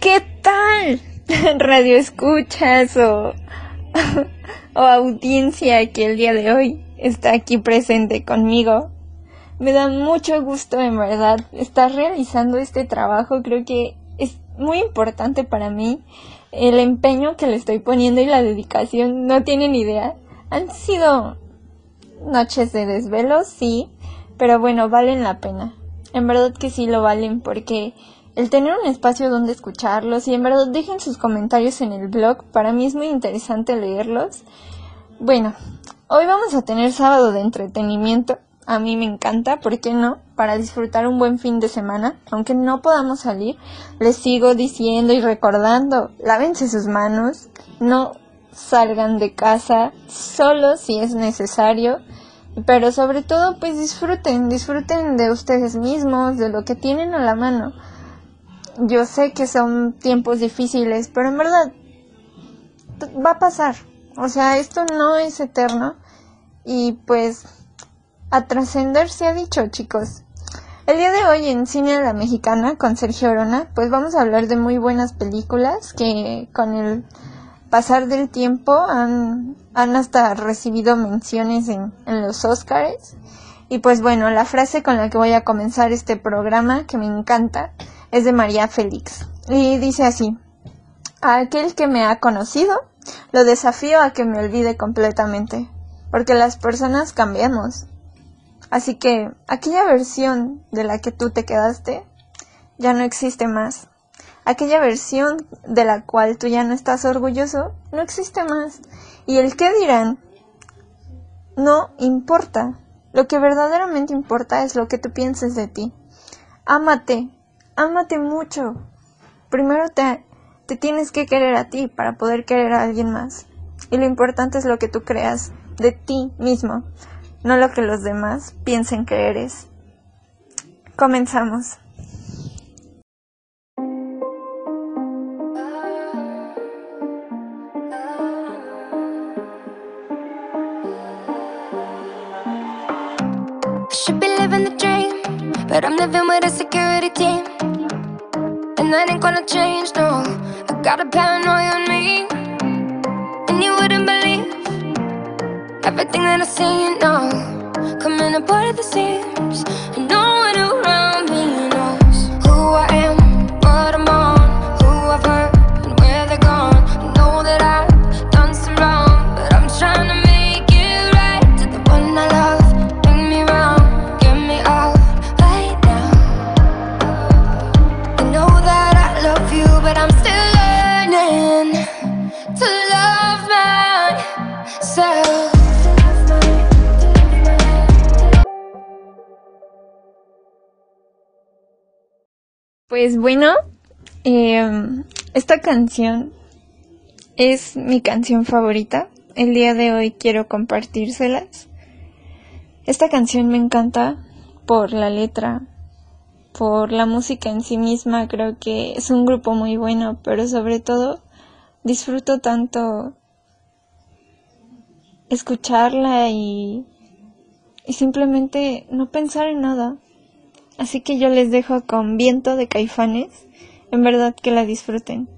[0.00, 1.00] ¿Qué tal?
[1.58, 3.34] Radio escuchas o,
[4.74, 8.90] audiencia que el día de hoy está aquí presente conmigo.
[9.58, 13.42] Me da mucho gusto en verdad estar realizando este trabajo.
[13.42, 16.00] Creo que es muy importante para mí
[16.52, 19.26] el empeño que le estoy poniendo y la dedicación.
[19.26, 20.14] No tienen idea.
[20.50, 21.38] Han sido
[22.24, 23.88] noches de desvelo, sí,
[24.36, 25.74] pero bueno, valen la pena.
[26.12, 27.94] En verdad que sí lo valen porque
[28.38, 32.44] el tener un espacio donde escucharlos y en verdad dejen sus comentarios en el blog,
[32.52, 34.44] para mí es muy interesante leerlos.
[35.18, 35.54] Bueno,
[36.06, 38.38] hoy vamos a tener sábado de entretenimiento.
[38.64, 40.18] A mí me encanta, ¿por qué no?
[40.36, 43.56] Para disfrutar un buen fin de semana, aunque no podamos salir,
[43.98, 47.48] les sigo diciendo y recordando, lávense sus manos,
[47.80, 48.12] no
[48.52, 51.98] salgan de casa solo si es necesario
[52.66, 57.34] pero sobre todo, pues disfruten, disfruten de ustedes mismos, de lo que tienen a la
[57.34, 57.72] mano.
[58.80, 61.72] Yo sé que son tiempos difíciles, pero en verdad
[63.24, 63.76] va a pasar.
[64.16, 65.96] O sea, esto no es eterno.
[66.64, 67.46] Y pues
[68.30, 70.22] a trascender se ha dicho, chicos.
[70.86, 74.22] El día de hoy en Cine a la Mexicana con Sergio Orona, pues vamos a
[74.22, 77.04] hablar de muy buenas películas que con el
[77.68, 83.16] pasar del tiempo han, hasta recibido menciones en, en los Oscars.
[83.68, 87.06] Y pues bueno, la frase con la que voy a comenzar este programa, que me
[87.06, 87.72] encanta,
[88.10, 89.26] es de María Félix.
[89.48, 90.36] Y dice así,
[91.20, 92.88] a aquel que me ha conocido,
[93.32, 95.68] lo desafío a que me olvide completamente,
[96.10, 97.86] porque las personas cambiamos.
[98.70, 102.04] Así que aquella versión de la que tú te quedaste
[102.76, 103.88] ya no existe más
[104.48, 108.80] aquella versión de la cual tú ya no estás orgulloso, no existe más.
[109.26, 110.18] Y el qué dirán
[111.54, 112.78] no importa.
[113.12, 115.92] Lo que verdaderamente importa es lo que tú pienses de ti.
[116.64, 117.28] Ámate,
[117.78, 118.74] ámate mucho.
[119.50, 120.24] Primero te,
[120.66, 123.46] te tienes que querer a ti para poder querer a alguien más.
[123.90, 126.82] Y lo importante es lo que tú creas de ti mismo,
[127.44, 129.68] no lo que los demás piensen que eres.
[130.96, 131.78] Comenzamos.
[148.88, 150.24] And that ain't gonna change, no.
[150.70, 152.26] I got a paranoia on me.
[153.48, 154.48] And you wouldn't believe
[155.84, 157.28] everything that I see, know.
[158.00, 159.62] Coming apart at the seams.
[159.94, 160.27] And no
[193.00, 193.52] Pues bueno,
[194.24, 196.32] em, esta canción
[197.36, 199.08] es mi canción favorita.
[199.36, 201.68] El día de hoy quiero compartírselas.
[202.86, 204.16] Esta canción me encanta
[204.66, 205.62] por la letra,
[206.58, 208.26] por la música en sí misma.
[208.26, 211.20] Creo que es un grupo muy bueno, pero sobre todo
[211.84, 213.16] disfruto tanto
[215.28, 216.84] escucharla y,
[217.86, 219.98] y simplemente no pensar en nada.
[220.78, 223.46] Así que yo les dejo con viento de caifanes.
[223.90, 225.28] En verdad que la disfruten.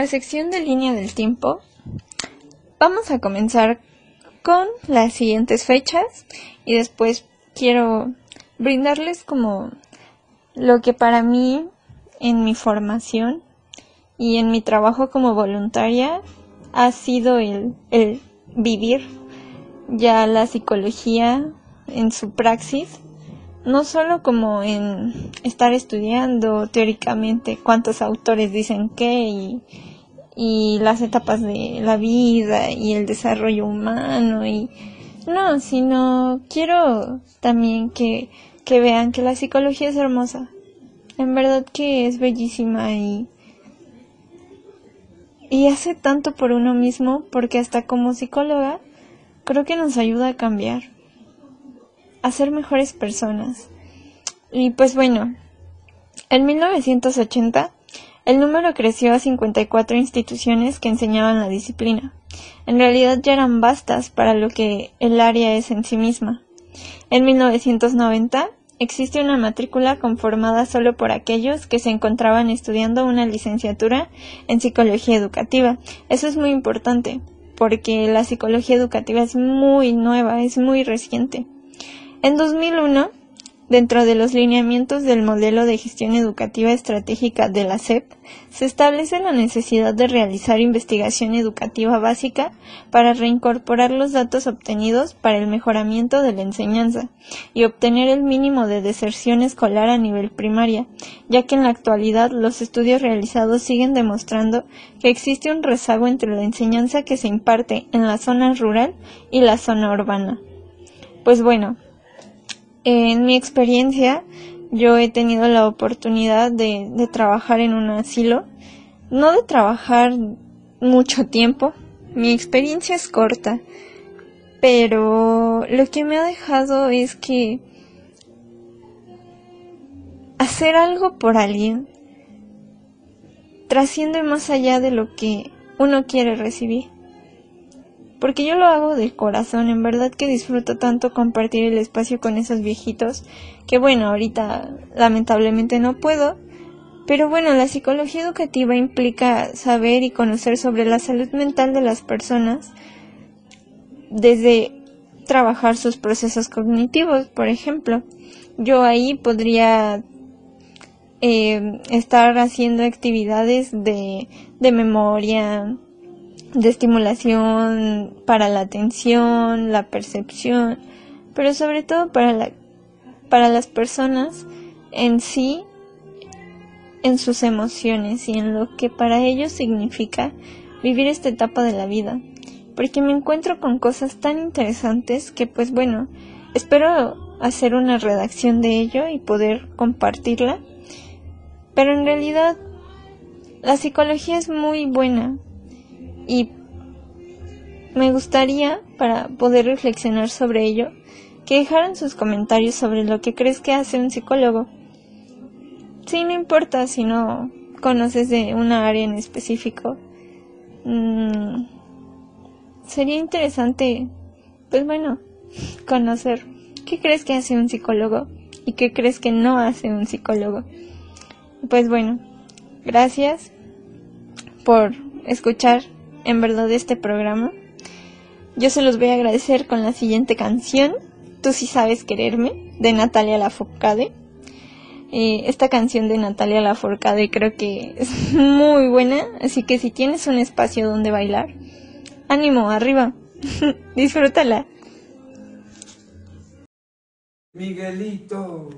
[0.00, 1.60] Nuestra sección de línea del tiempo
[2.78, 3.80] vamos a comenzar
[4.42, 6.24] con las siguientes fechas
[6.64, 8.14] y después quiero
[8.56, 9.70] brindarles como
[10.54, 11.68] lo que para mí
[12.18, 13.42] en mi formación
[14.16, 16.22] y en mi trabajo como voluntaria
[16.72, 18.22] ha sido el, el
[18.56, 19.06] vivir
[19.86, 21.52] ya la psicología
[21.88, 23.00] en su praxis,
[23.64, 25.12] no solo como en
[25.42, 29.62] estar estudiando teóricamente cuántos autores dicen qué y,
[30.36, 34.70] y las etapas de la vida y el desarrollo humano y
[35.26, 38.30] no, sino quiero también que,
[38.64, 40.48] que vean que la psicología es hermosa.
[41.18, 43.28] En verdad que es bellísima y,
[45.50, 48.80] y hace tanto por uno mismo porque hasta como psicóloga
[49.44, 50.84] creo que nos ayuda a cambiar,
[52.22, 53.68] a ser mejores personas.
[54.52, 55.34] Y pues bueno,
[56.28, 57.72] en 1980
[58.26, 62.12] el número creció a 54 instituciones que enseñaban la disciplina.
[62.66, 66.42] En realidad ya eran vastas para lo que el área es en sí misma.
[67.08, 74.08] En 1990 existe una matrícula conformada solo por aquellos que se encontraban estudiando una licenciatura
[74.48, 75.78] en psicología educativa.
[76.08, 77.20] Eso es muy importante
[77.56, 81.46] porque la psicología educativa es muy nueva, es muy reciente.
[82.22, 83.08] En 2001,
[83.70, 88.12] dentro de los lineamientos del modelo de gestión educativa estratégica de la SEP,
[88.50, 92.52] se establece la necesidad de realizar investigación educativa básica
[92.90, 97.08] para reincorporar los datos obtenidos para el mejoramiento de la enseñanza
[97.54, 100.86] y obtener el mínimo de deserción escolar a nivel primaria,
[101.30, 104.64] ya que en la actualidad los estudios realizados siguen demostrando
[105.00, 108.94] que existe un rezago entre la enseñanza que se imparte en la zona rural
[109.30, 110.38] y la zona urbana.
[111.24, 111.76] Pues bueno,
[112.84, 114.24] en mi experiencia
[114.70, 118.44] yo he tenido la oportunidad de, trabajar en un asilo,
[119.10, 120.12] no de trabajar
[120.80, 121.72] mucho tiempo,
[122.14, 123.60] mi experiencia es corta,
[124.60, 127.60] pero lo que me ha dejado es que
[130.38, 131.88] hacer algo por alguien
[133.68, 136.99] trasciende más allá de lo que uno quiere recibir.
[138.20, 142.36] Porque yo lo hago de corazón, en verdad que disfruto tanto compartir el espacio con
[142.36, 143.24] esos viejitos,
[143.66, 146.36] que bueno, ahorita lamentablemente no puedo,
[147.06, 152.02] pero bueno, la psicología educativa implica saber y conocer sobre la salud mental de las
[152.02, 152.72] personas,
[154.10, 154.72] desde
[155.26, 158.02] trabajar sus procesos cognitivos, por ejemplo.
[158.58, 160.02] Yo ahí podría
[161.20, 165.76] eh, estar haciendo actividades de, de memoria,
[166.52, 170.78] de estimulación para la atención, la percepción,
[171.34, 172.50] pero sobre todo para, la,
[173.28, 174.46] para las personas
[174.92, 175.62] en sí,
[177.02, 180.32] en sus emociones y en lo que para ellos significa
[180.82, 182.20] vivir esta etapa de la vida.
[182.74, 186.08] Porque me encuentro con cosas tan interesantes que pues bueno,
[186.54, 190.58] espero hacer una redacción de ello y poder compartirla.
[191.74, 192.56] Pero en realidad
[193.62, 195.38] la psicología es muy buena,
[196.30, 196.48] y
[197.96, 200.92] me gustaría, para poder reflexionar sobre ello,
[201.44, 204.68] que dejaran sus comentarios sobre lo que crees que hace un psicólogo.
[206.06, 209.96] Sí, no importa si no conoces de una área en específico.
[210.84, 211.64] Mm,
[212.86, 214.06] sería interesante,
[214.70, 215.18] pues bueno,
[215.88, 216.46] conocer
[216.86, 218.28] qué crees que hace un psicólogo
[218.64, 220.62] y qué crees que no hace un psicólogo.
[221.68, 222.20] Pues bueno,
[222.84, 223.50] gracias
[224.64, 224.92] por
[225.26, 225.82] escuchar
[226.24, 227.52] en verdad este programa.
[228.56, 230.94] Yo se los voy a agradecer con la siguiente canción,
[231.42, 234.12] Tú sí sabes quererme, de Natalia Lafourcade.
[235.10, 240.26] Eh, esta canción de Natalia Lafourcade creo que es muy buena, así que si tienes
[240.26, 241.54] un espacio donde bailar,
[242.28, 243.14] ánimo, arriba,
[243.96, 244.66] disfrútala.
[247.54, 248.70] Miguelito.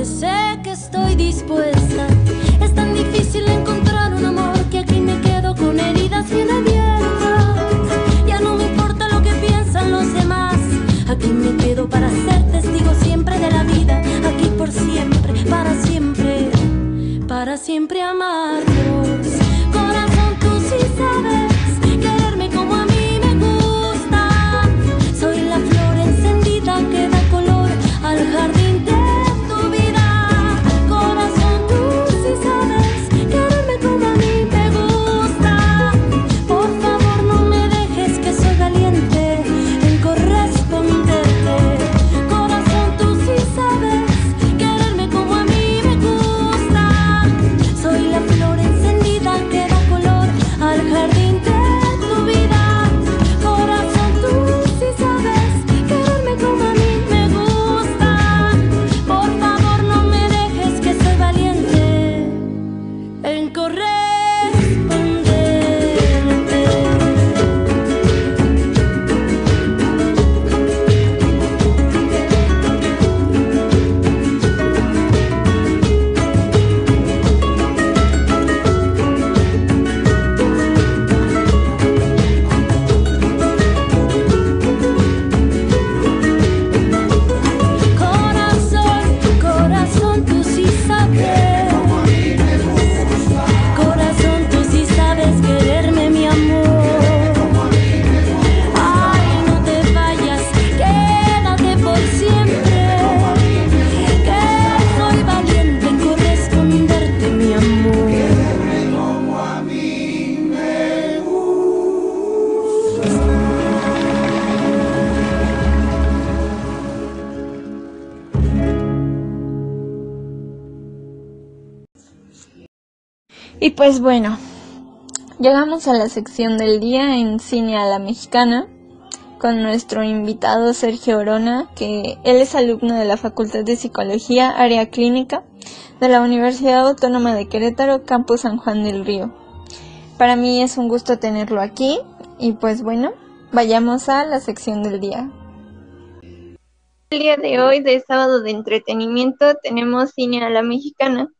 [0.00, 0.39] Finalmente sé
[123.80, 124.36] pues bueno,
[125.38, 128.68] llegamos a la sección del día en Cine a la Mexicana
[129.38, 134.90] con nuestro invitado Sergio Orona, que él es alumno de la Facultad de Psicología, área
[134.90, 135.44] clínica,
[135.98, 139.32] de la Universidad Autónoma de Querétaro, Campus San Juan del Río.
[140.18, 142.00] Para mí es un gusto tenerlo aquí
[142.38, 143.14] y pues bueno,
[143.50, 145.30] vayamos a la sección del día.
[147.08, 151.30] El día de hoy, de sábado de entretenimiento, tenemos Cine a la Mexicana.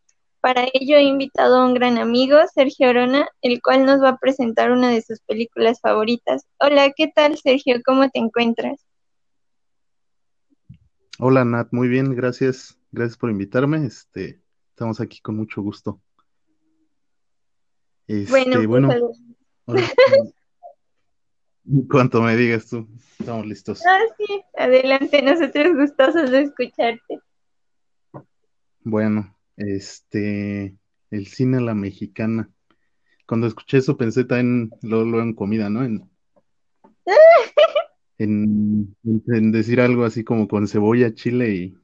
[0.41, 4.17] Para ello he invitado a un gran amigo, Sergio Orona, el cual nos va a
[4.17, 6.47] presentar una de sus películas favoritas.
[6.59, 7.81] Hola, ¿qué tal Sergio?
[7.85, 8.87] ¿Cómo te encuentras?
[11.19, 13.85] Hola Nat, muy bien, gracias, gracias por invitarme.
[13.85, 16.01] Este, estamos aquí con mucho gusto.
[18.07, 18.91] Este, Bueno, pues bueno,
[21.67, 23.83] en cuanto me digas tú, estamos listos.
[23.87, 27.21] Ah, sí, adelante, nosotros gustosos de escucharte.
[28.83, 30.77] Bueno, este,
[31.11, 32.51] el cine a la mexicana.
[33.27, 35.85] Cuando escuché eso pensé también luego, luego en comida, ¿no?
[35.85, 36.11] En,
[38.19, 41.79] en, en decir algo así como con cebolla, chile y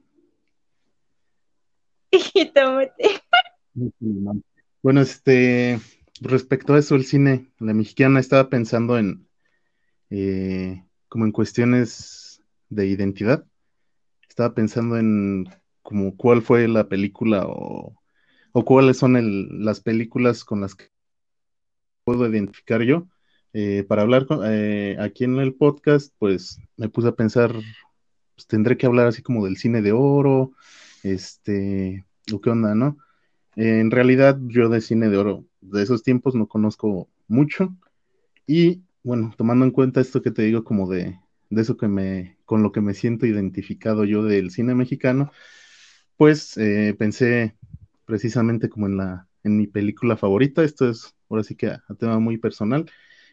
[2.35, 3.21] Y tómate.
[4.83, 5.81] Bueno, este,
[6.21, 9.27] respecto a eso, el cine, la mexicana, estaba pensando en,
[10.11, 13.45] eh, como en cuestiones de identidad.
[14.29, 15.49] Estaba pensando en
[15.87, 17.95] como cuál fue la película o,
[18.51, 20.87] o cuáles son las películas con las que
[22.03, 23.07] puedo identificar yo.
[23.53, 28.77] Eh, para hablar eh, aquí en el podcast, pues me puse a pensar, pues tendré
[28.77, 30.51] que hablar así como del cine de oro,
[31.05, 32.99] este, o qué onda, ¿no?
[33.55, 37.77] En realidad, yo de cine de oro de esos tiempos no conozco mucho.
[38.45, 42.39] Y bueno, tomando en cuenta esto que te digo, como de, de eso que me,
[42.45, 45.31] con lo que me siento identificado yo del cine mexicano,
[46.17, 47.57] pues eh, pensé
[48.05, 50.65] precisamente como en la en mi película favorita.
[50.65, 52.91] Esto es ahora sí que a, tema muy personal.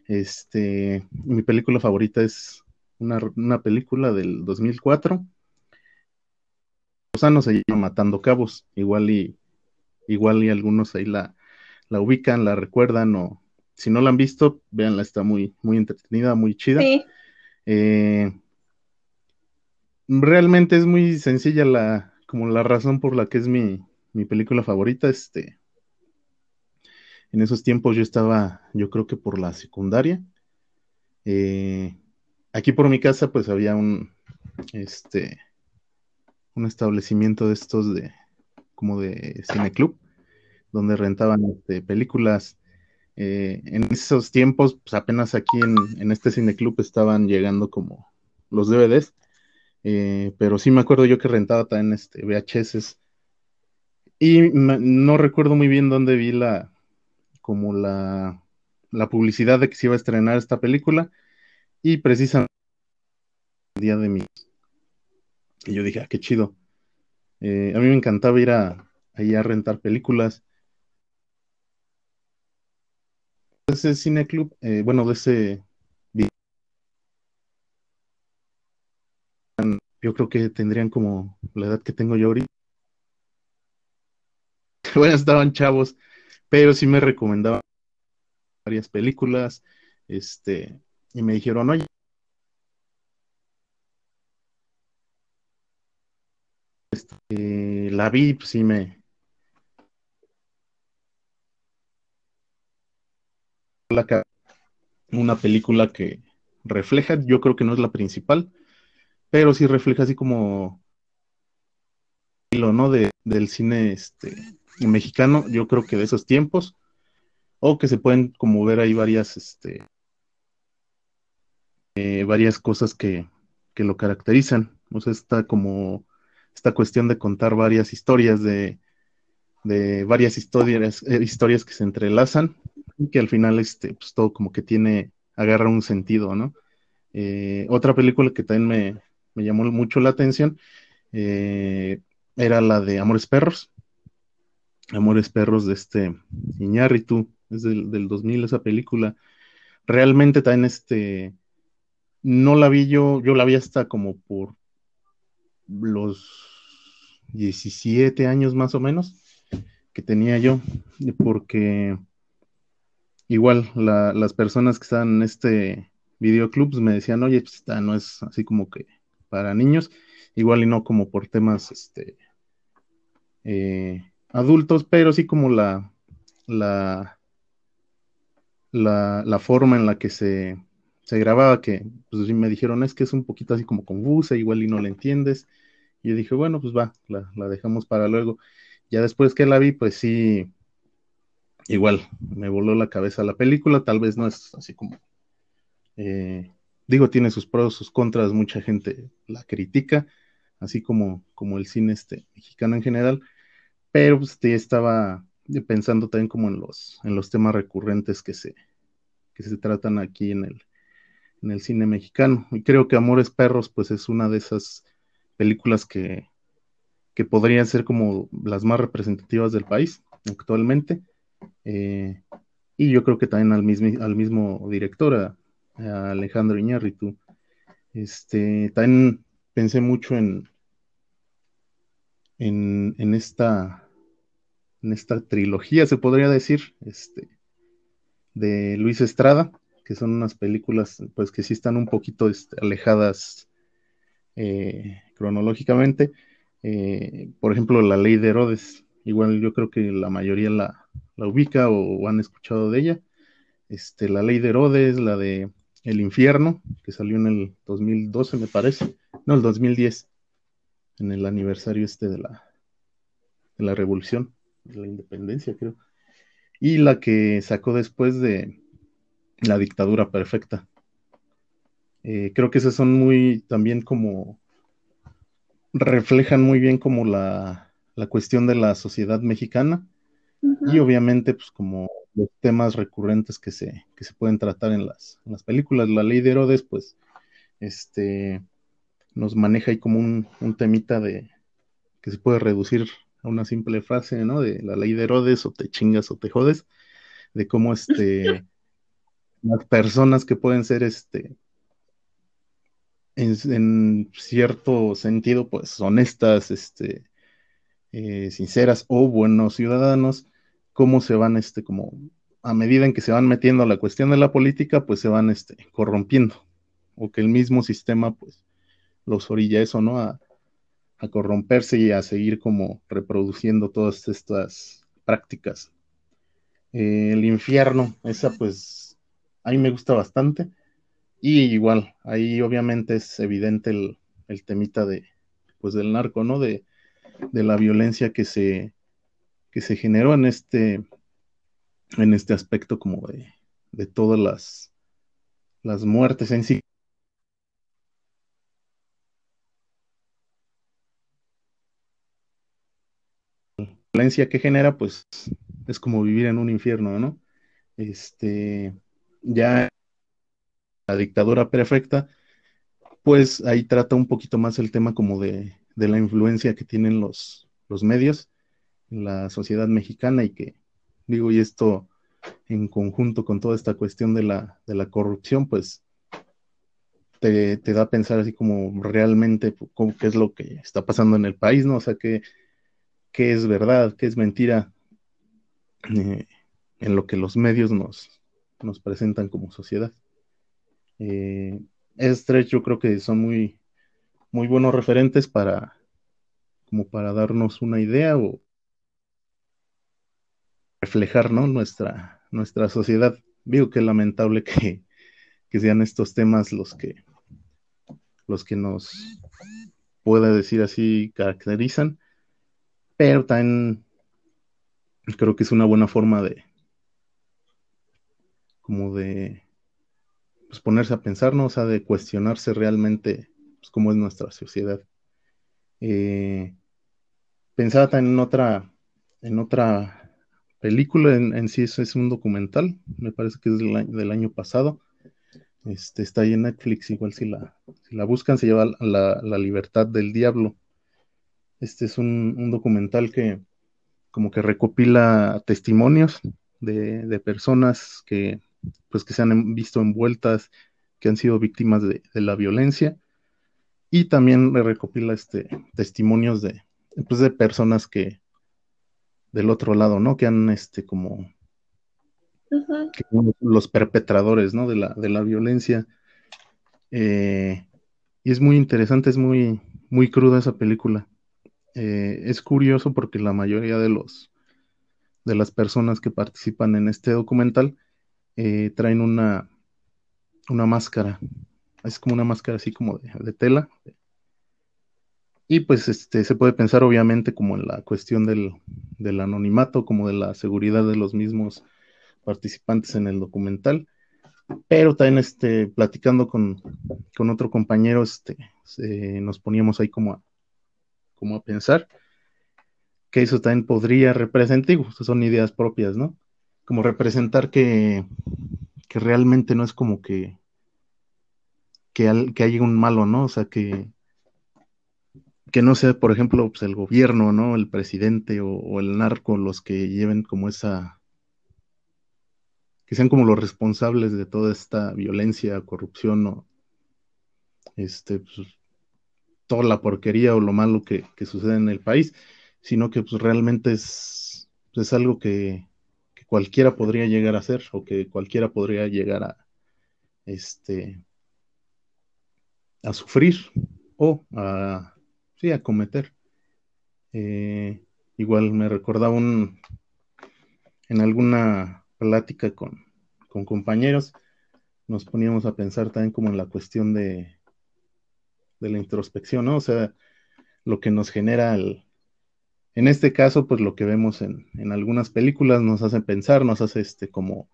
[0.08, 2.64] Este, mi película favorita es
[3.00, 5.26] una, una película del 2004.
[7.14, 8.66] Lozano se llama Matando Cabos.
[8.76, 9.36] Igual y
[10.08, 11.36] igual y algunos ahí la,
[11.90, 13.42] la ubican, la recuerdan o
[13.74, 16.82] si no la han visto, véanla, está muy, muy entretenida, muy chida.
[16.82, 17.04] Sí.
[17.66, 18.32] Eh,
[20.08, 24.64] realmente es muy sencilla la, como la razón por la que es mi, mi película
[24.64, 25.08] favorita.
[25.08, 25.60] Este,
[27.32, 30.20] en esos tiempos yo estaba, yo creo que por la secundaria.
[31.26, 31.96] Eh,
[32.52, 34.14] aquí por mi casa, pues había un,
[34.74, 35.42] este,
[36.56, 38.12] un establecimiento de estos de,
[38.74, 39.96] como de cineclub,
[40.72, 42.58] donde rentaban este, películas.
[43.16, 48.12] Eh, en esos tiempos, pues apenas aquí en, en este cineclub estaban llegando como
[48.50, 49.14] los DVDs
[49.84, 52.98] eh, pero sí me acuerdo yo que rentaba también este, VHS.
[54.20, 56.72] Y no recuerdo muy bien dónde vi la,
[57.42, 58.42] como la,
[58.92, 61.12] la publicidad de que se iba a estrenar esta película.
[61.82, 62.54] Y precisamente
[63.76, 64.22] el día de mi.
[65.66, 66.56] Y yo dije, ah, qué chido.
[67.42, 70.44] Eh, a mí me encantaba ir a, ahí a rentar películas.
[73.68, 75.64] Ese cine club, eh, bueno, de ese
[80.04, 82.48] yo creo que tendrían como la edad que tengo yo ahorita.
[84.96, 85.96] Bueno, estaban chavos,
[86.50, 87.62] pero sí me recomendaban
[88.66, 89.64] varias películas,
[90.08, 90.80] este,
[91.14, 91.86] y me dijeron, oye,
[96.92, 99.02] este, la vi, pues sí me...
[105.12, 106.20] Una película que
[106.66, 108.52] refleja, yo creo que no es la principal,
[109.34, 110.80] pero sí refleja así como
[112.52, 112.92] lo ¿no?
[112.92, 114.36] De, del cine este,
[114.80, 116.76] mexicano, yo creo que de esos tiempos,
[117.60, 119.88] o que se pueden como ver ahí varias, este,
[121.96, 123.28] eh, varias cosas que,
[123.74, 124.78] que, lo caracterizan.
[124.92, 126.06] O está como
[126.54, 128.78] esta cuestión de contar varias historias, de,
[129.64, 132.56] de varias historias, eh, historias que se entrelazan,
[133.00, 136.54] y que al final este, pues todo como que tiene, agarra un sentido, ¿no?
[137.14, 140.60] Eh, otra película que también me, me llamó mucho la atención,
[141.12, 142.02] eh,
[142.36, 143.72] era la de Amores Perros.
[144.92, 146.16] Amores Perros de este
[146.60, 149.16] Iñárritu, es del, del 2000 esa película.
[149.86, 151.34] Realmente también este,
[152.22, 154.56] no la vi yo, yo la vi hasta como por
[155.68, 156.30] los
[157.34, 159.16] 17 años más o menos
[159.94, 160.60] que tenía yo,
[161.18, 161.98] porque
[163.28, 167.94] igual las personas que estaban en este videoclub pues, me decían, oye, pues esta no
[167.94, 168.88] es así como que
[169.34, 169.90] para niños,
[170.36, 172.20] igual y no como por temas este,
[173.44, 175.92] eh, adultos, pero sí como la,
[176.46, 177.18] la,
[178.72, 180.64] la, forma en la que se,
[181.02, 184.62] se grababa, que pues me dijeron es que es un poquito así como confusa, igual
[184.62, 185.48] y no la entiendes.
[186.04, 188.38] Y yo dije, bueno, pues va, la, la dejamos para luego.
[188.92, 190.48] Ya después que la vi, pues sí,
[191.68, 195.00] igual me voló la cabeza la película, tal vez no es así como
[195.98, 196.52] eh,
[196.88, 200.08] digo, tiene sus pros, sus contras, mucha gente la critica,
[200.60, 203.22] así como, como el cine este, mexicano en general,
[203.92, 205.26] pero pues, estaba
[205.68, 208.56] pensando también como en los, en los temas recurrentes que se,
[209.34, 210.62] que se tratan aquí en el,
[211.42, 212.48] en el cine mexicano.
[212.52, 214.86] Y creo que Amores Perros, pues es una de esas
[215.36, 216.28] películas que,
[217.14, 221.02] que podrían ser como las más representativas del país actualmente.
[221.66, 222.24] Eh,
[222.78, 225.38] y yo creo que también al mismo, al mismo director,
[225.76, 227.18] Alejandro Iñárritu.
[227.94, 230.50] Este, también pensé mucho en,
[232.40, 233.88] en, en, esta,
[234.82, 237.30] en esta trilogía, se podría decir, este,
[238.34, 239.52] de Luis Estrada,
[239.86, 243.48] que son unas películas pues que sí están un poquito este, alejadas
[244.36, 246.12] eh, cronológicamente.
[246.64, 251.28] Eh, por ejemplo, La Ley de Herodes, igual yo creo que la mayoría la, la
[251.28, 253.00] ubica o, o, han escuchado de ella.
[253.70, 255.50] Este, la Ley de Herodes, la de
[255.84, 258.96] el Infierno, que salió en el 2012, me parece.
[259.26, 260.08] No, el 2010,
[261.00, 262.44] en el aniversario este de la,
[263.58, 265.76] de la Revolución, de la Independencia, creo.
[266.60, 268.62] Y la que sacó después de
[269.42, 270.68] La Dictadura Perfecta.
[272.04, 274.40] Eh, creo que esas son muy, también como,
[275.74, 279.86] reflejan muy bien como la, la cuestión de la sociedad mexicana.
[280.42, 280.76] Uh -huh.
[280.76, 285.20] Y obviamente, pues como los temas recurrentes que se, que se pueden tratar en las,
[285.26, 285.90] en las películas.
[285.90, 286.96] La ley de Herodes, pues,
[287.60, 288.42] este,
[289.16, 291.30] nos maneja ahí como un, un temita de
[292.02, 292.88] que se puede reducir
[293.22, 294.42] a una simple frase, ¿no?
[294.42, 296.66] De la ley de Herodes, o te chingas o te jodes,
[297.34, 298.46] de cómo este
[299.42, 301.36] las personas que pueden ser este
[303.16, 307.04] en, en cierto sentido, pues honestas, este,
[307.92, 310.28] eh, sinceras o buenos ciudadanos,
[310.74, 311.94] cómo se van, este, como
[312.42, 315.08] a medida en que se van metiendo a la cuestión de la política, pues se
[315.08, 316.46] van, este, corrompiendo,
[316.96, 318.44] o que el mismo sistema, pues,
[319.06, 320.00] los orilla eso, ¿no?
[320.00, 320.20] A,
[321.04, 325.72] a corromperse y a seguir como reproduciendo todas estas prácticas.
[326.72, 328.98] Eh, el infierno, esa pues
[329.44, 330.50] a mí me gusta bastante.
[331.20, 335.06] Y igual, ahí obviamente es evidente el, el temita de,
[335.60, 336.40] pues del narco, ¿no?
[336.40, 336.64] De,
[337.32, 338.74] de, la violencia que se,
[339.54, 340.84] que se generó en este,
[341.98, 343.34] en este aspecto como de,
[343.72, 344.74] de todas las,
[345.64, 346.60] las muertes en sí.
[353.94, 355.08] violencia que genera, pues
[355.68, 357.20] es como vivir en un infierno, ¿no?
[357.78, 358.76] Este,
[359.22, 359.70] ya
[360.88, 362.08] la dictadura perfecta,
[363.04, 367.00] pues ahí trata un poquito más el tema como de, de la influencia que tienen
[367.02, 368.30] los, los medios
[368.94, 370.56] la sociedad mexicana y que,
[371.08, 371.88] digo, y esto
[372.48, 375.84] en conjunto con toda esta cuestión de la, de la corrupción, pues
[377.20, 381.16] te, te, da a pensar así como realmente cómo, qué es lo que está pasando
[381.16, 381.78] en el país, ¿no?
[381.78, 382.22] O sea, que
[383.12, 384.72] qué es verdad, qué es mentira
[385.96, 386.28] eh,
[386.80, 388.22] en lo que los medios nos,
[388.62, 389.94] nos presentan como sociedad.
[391.00, 391.60] Eh,
[391.98, 393.58] Stretch yo creo que son muy,
[394.32, 395.78] muy buenos referentes para
[396.70, 398.42] como para darnos una idea o
[400.84, 401.48] reflejar ¿no?
[401.48, 403.18] nuestra, nuestra sociedad.
[403.46, 404.84] Digo que es lamentable que,
[405.50, 407.04] que sean estos temas los que
[408.28, 408.92] los que nos
[410.04, 412.00] pueda decir así caracterizan,
[412.98, 413.86] pero también
[415.18, 416.44] creo que es una buena forma de
[418.62, 419.44] como de
[420.48, 421.46] pues, ponerse a pensar, ¿no?
[421.46, 424.82] O sea, de cuestionarse realmente pues, cómo es nuestra sociedad.
[425.82, 426.56] Eh,
[427.56, 428.74] pensaba también en otra,
[429.22, 430.03] en otra
[430.64, 434.80] película, en, sí eso es un documental, me parece que es del, año, pasado.
[435.66, 440.56] Este, está ahí en Netflix, igual si la, buscan, se llama la, libertad del diablo.
[441.60, 443.42] Este es un, documental que
[444.10, 446.22] como que recopila testimonios
[446.62, 448.40] de, personas que
[448.90, 450.50] pues que se han visto envueltas,
[451.02, 452.96] que han sido víctimas de, de la violencia
[453.92, 456.64] y también recopila este testimonios de
[457.10, 458.23] pues de personas que
[459.34, 460.16] del otro lado, ¿no?
[460.16, 461.28] Que han este como uh
[462.52, 462.92] -huh.
[462.92, 463.04] que
[463.42, 464.68] los perpetradores, ¿no?
[464.68, 465.86] De la, de la violencia.
[466.92, 467.66] Eh,
[468.24, 471.08] y es muy interesante, es muy, muy cruda esa película.
[471.76, 474.30] Eh, es curioso porque la mayoría de los
[475.26, 477.78] de las personas que participan en este documental
[478.36, 479.50] eh, traen una,
[480.50, 481.20] una máscara.
[481.84, 483.70] Es como una máscara así como de, de tela.
[485.48, 488.54] Y pues este, se puede pensar obviamente como en la cuestión del,
[488.98, 491.64] del, anonimato, como de la seguridad de los mismos
[492.24, 493.88] participantes en el documental.
[494.68, 496.62] Pero también este, platicando con,
[497.16, 498.38] con otro compañero, este,
[499.22, 500.22] nos poníamos ahí como a,
[501.16, 501.88] como a pensar
[503.14, 506.18] que eso también podría representar, son ideas propias, ¿no?
[506.66, 508.06] Como representar que,
[508.90, 510.40] que realmente no es como que,
[511.94, 513.26] que, haya un malo, ¿no?
[513.26, 513.93] O sea, que,
[515.54, 517.56] que no sea, por ejemplo, pues el gobierno, ¿no?
[517.56, 521.00] El presidente o, el narco los que lleven como esa,
[522.88, 526.44] que sean como los responsables de toda esta violencia, corrupción
[527.76, 528.48] este, pues,
[529.46, 532.16] toda la porquería o lo malo que, que sucede en el país,
[532.60, 535.68] sino que pues realmente es, es algo que,
[536.16, 539.38] que, cualquiera podría llegar a hacer o que cualquiera podría llegar a,
[540.26, 541.00] este,
[542.82, 543.36] a sufrir
[543.98, 544.94] o a,
[545.44, 546.14] sí, a cometer.
[547.12, 547.84] Eh,
[548.16, 549.60] igual me recordaba un,
[550.88, 552.86] en alguna plática con,
[553.28, 554.14] con compañeros,
[554.88, 557.36] nos poníamos a pensar también como en la cuestión de,
[558.62, 559.58] de la introspección, ¿no?
[559.58, 559.94] O sea,
[560.64, 561.84] lo que nos genera el,
[562.74, 566.62] en este caso, pues lo que vemos en, en, algunas películas nos hace pensar, nos
[566.62, 567.50] hace este como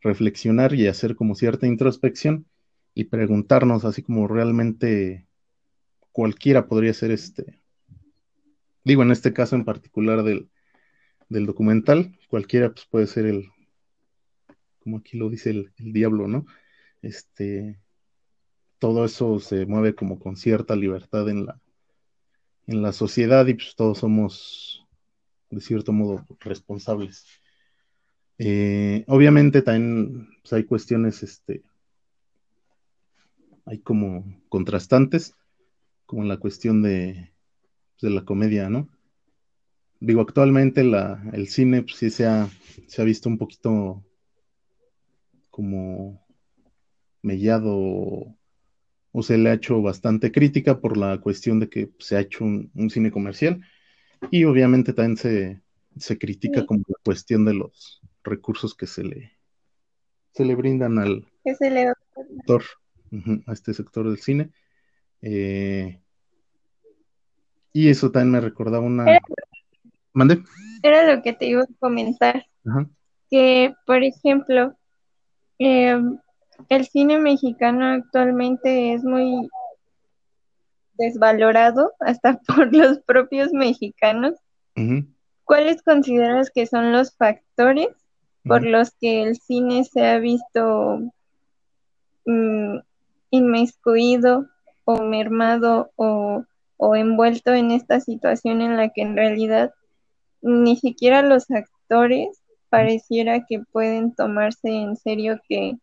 [0.00, 2.46] reflexionar y hacer como cierta introspección
[2.94, 5.28] y preguntarnos así como realmente
[6.12, 7.60] cualquiera podría ser este,
[8.84, 10.48] digo en este caso en particular del,
[11.28, 13.50] del documental, cualquiera pues puede ser el,
[14.80, 16.46] como aquí lo dice el, el diablo, ¿no?
[17.00, 17.80] Este,
[18.78, 21.60] todo eso se mueve como con cierta libertad en la,
[22.66, 24.86] en la sociedad y pues todos somos
[25.50, 27.26] de cierto modo responsables.
[28.38, 31.62] Eh, obviamente también pues, hay cuestiones, este,
[33.66, 35.34] hay como contrastantes,
[36.12, 37.32] como la cuestión de,
[38.02, 38.86] de la comedia, ¿no?
[39.98, 42.50] Digo, actualmente la, el cine pues, sí se ha,
[42.86, 44.04] se ha visto un poquito
[45.48, 46.22] como
[47.22, 47.72] mellado
[49.12, 52.44] o se le ha hecho bastante crítica por la cuestión de que se ha hecho
[52.44, 53.62] un, cine comercial
[54.30, 55.62] y obviamente también se,
[55.96, 59.32] se critica como la cuestión de los recursos que se le,
[60.34, 62.64] se le brindan al sector,
[63.46, 64.50] a este sector del cine.
[65.22, 66.01] Eh,
[67.72, 69.18] y eso también me recordaba una...
[70.12, 70.42] ¿Mande?
[70.82, 72.46] Era lo que te iba a comentar.
[73.30, 74.76] Que, por ejemplo,
[75.58, 75.98] eh,
[76.68, 79.48] el cine mexicano actualmente es muy
[80.94, 84.34] desvalorado hasta por los propios mexicanos.
[85.44, 87.88] ¿Cuáles consideras que son los factores
[88.44, 91.00] por los que el cine se ha visto
[92.24, 92.78] mm,
[93.30, 94.48] inmiscuido
[94.84, 96.44] o mermado o,
[96.84, 99.72] o envuelto en esta situación en la que en realidad
[100.40, 105.76] ni siquiera los actores pareciera que pueden tomarse en serio que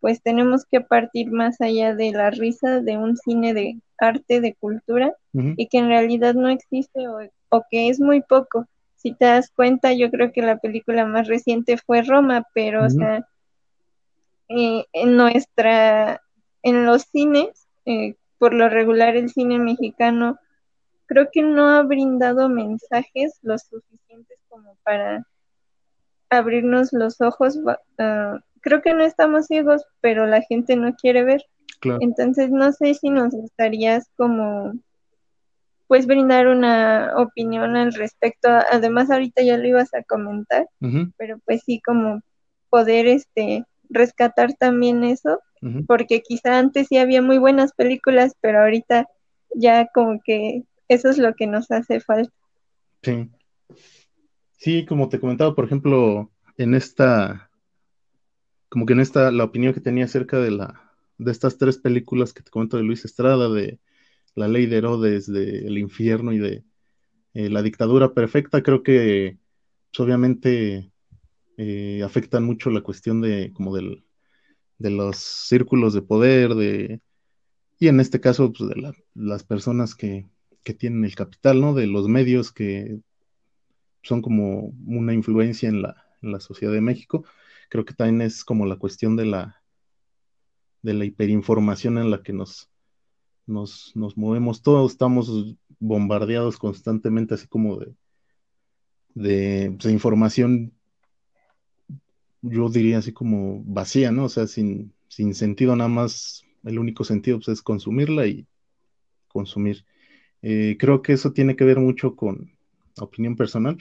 [0.00, 4.54] pues tenemos que partir más allá de la risa de un cine de arte, de
[4.54, 7.18] cultura, y que en realidad no existe o,
[7.50, 8.64] o, que es muy poco.
[8.96, 12.90] Si te das cuenta, yo creo que la película más reciente fue Roma, pero, o
[12.90, 13.28] sea,
[14.48, 16.22] eh, en nuestra,
[16.62, 20.38] en los cines, eh, por lo regular el cine mexicano,
[21.06, 25.26] creo que no ha brindado mensajes lo suficientes como para
[26.30, 27.56] abrirnos los ojos.
[27.56, 31.44] Uh, creo que no estamos ciegos, pero la gente no quiere ver.
[32.00, 34.72] Entonces no sé si nos gustarías como
[35.86, 38.48] pues brindar una opinión al respecto.
[38.70, 40.68] Además ahorita ya lo ibas a comentar,
[41.16, 42.20] pero pues sí como
[42.68, 45.40] poder este rescatar también eso,
[45.86, 49.06] porque quizá antes sí había muy buenas películas, pero ahorita
[49.54, 52.32] ya como que eso es lo que nos hace falta.
[53.02, 53.30] Sí.
[54.56, 57.48] Sí, como te comentaba, por ejemplo, en esta
[58.68, 62.32] como que en esta, la opinión que tenía acerca de la, de estas tres películas
[62.32, 63.80] que te comento de Luis Estrada, de
[64.34, 66.64] La Ley de Herodes, de El Infierno y de
[67.34, 69.38] eh, La Dictadura Perfecta, creo que
[69.90, 70.92] pues, obviamente
[71.56, 74.04] eh, afectan mucho la cuestión de como del,
[74.78, 77.00] de los círculos de poder, de,
[77.78, 80.28] y en este caso, pues, de las personas que,
[80.64, 81.74] que tienen el capital, ¿no?
[81.74, 83.00] De los medios que
[84.02, 87.24] son como una influencia en la, en la sociedad de México
[87.68, 89.62] creo que también es como la cuestión de la,
[90.82, 92.70] de la hiperinformación en la que nos,
[93.46, 94.62] nos, nos movemos.
[94.62, 97.94] Todos estamos bombardeados constantemente, así como de,
[99.14, 100.72] de, pues, información,
[102.42, 104.24] yo diría así como vacía, ¿no?
[104.24, 108.46] O sea, sin, sin sentido, nada más el único sentido pues, es consumirla y
[109.28, 109.84] consumir.
[110.42, 112.52] Eh, creo que eso tiene que ver mucho con
[112.98, 113.78] opinión personal,